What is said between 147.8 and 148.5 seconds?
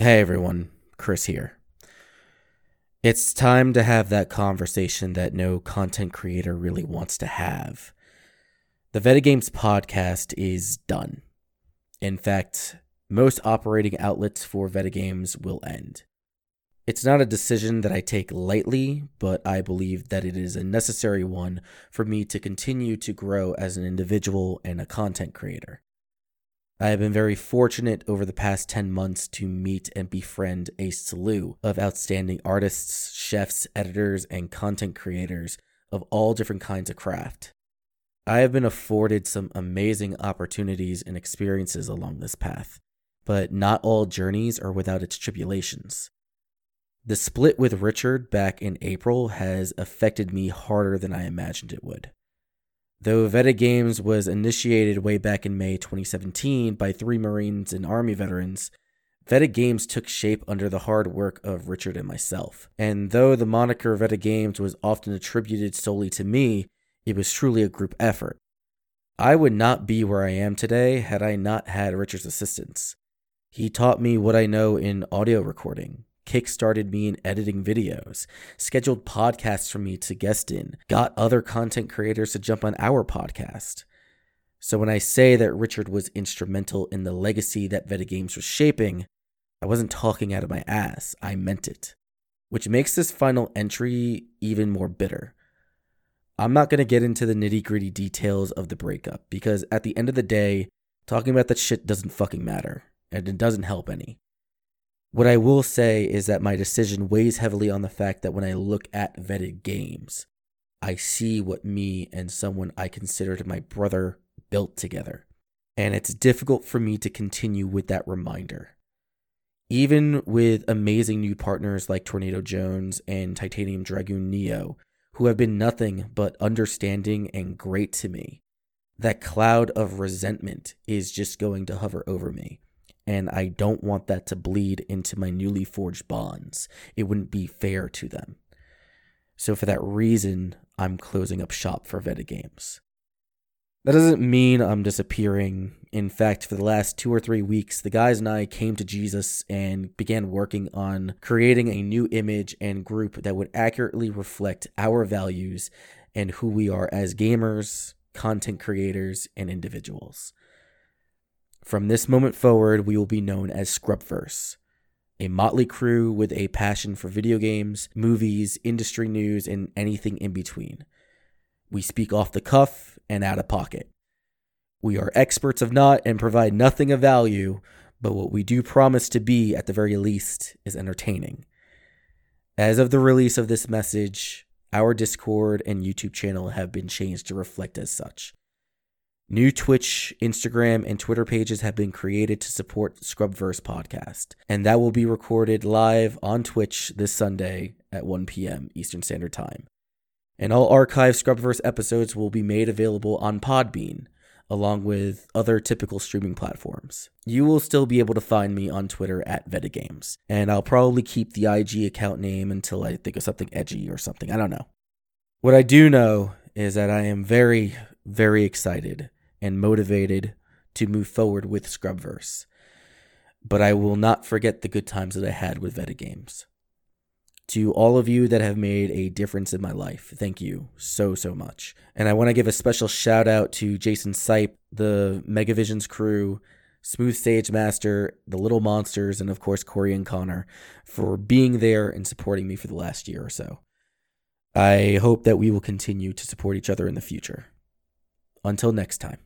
the guys and I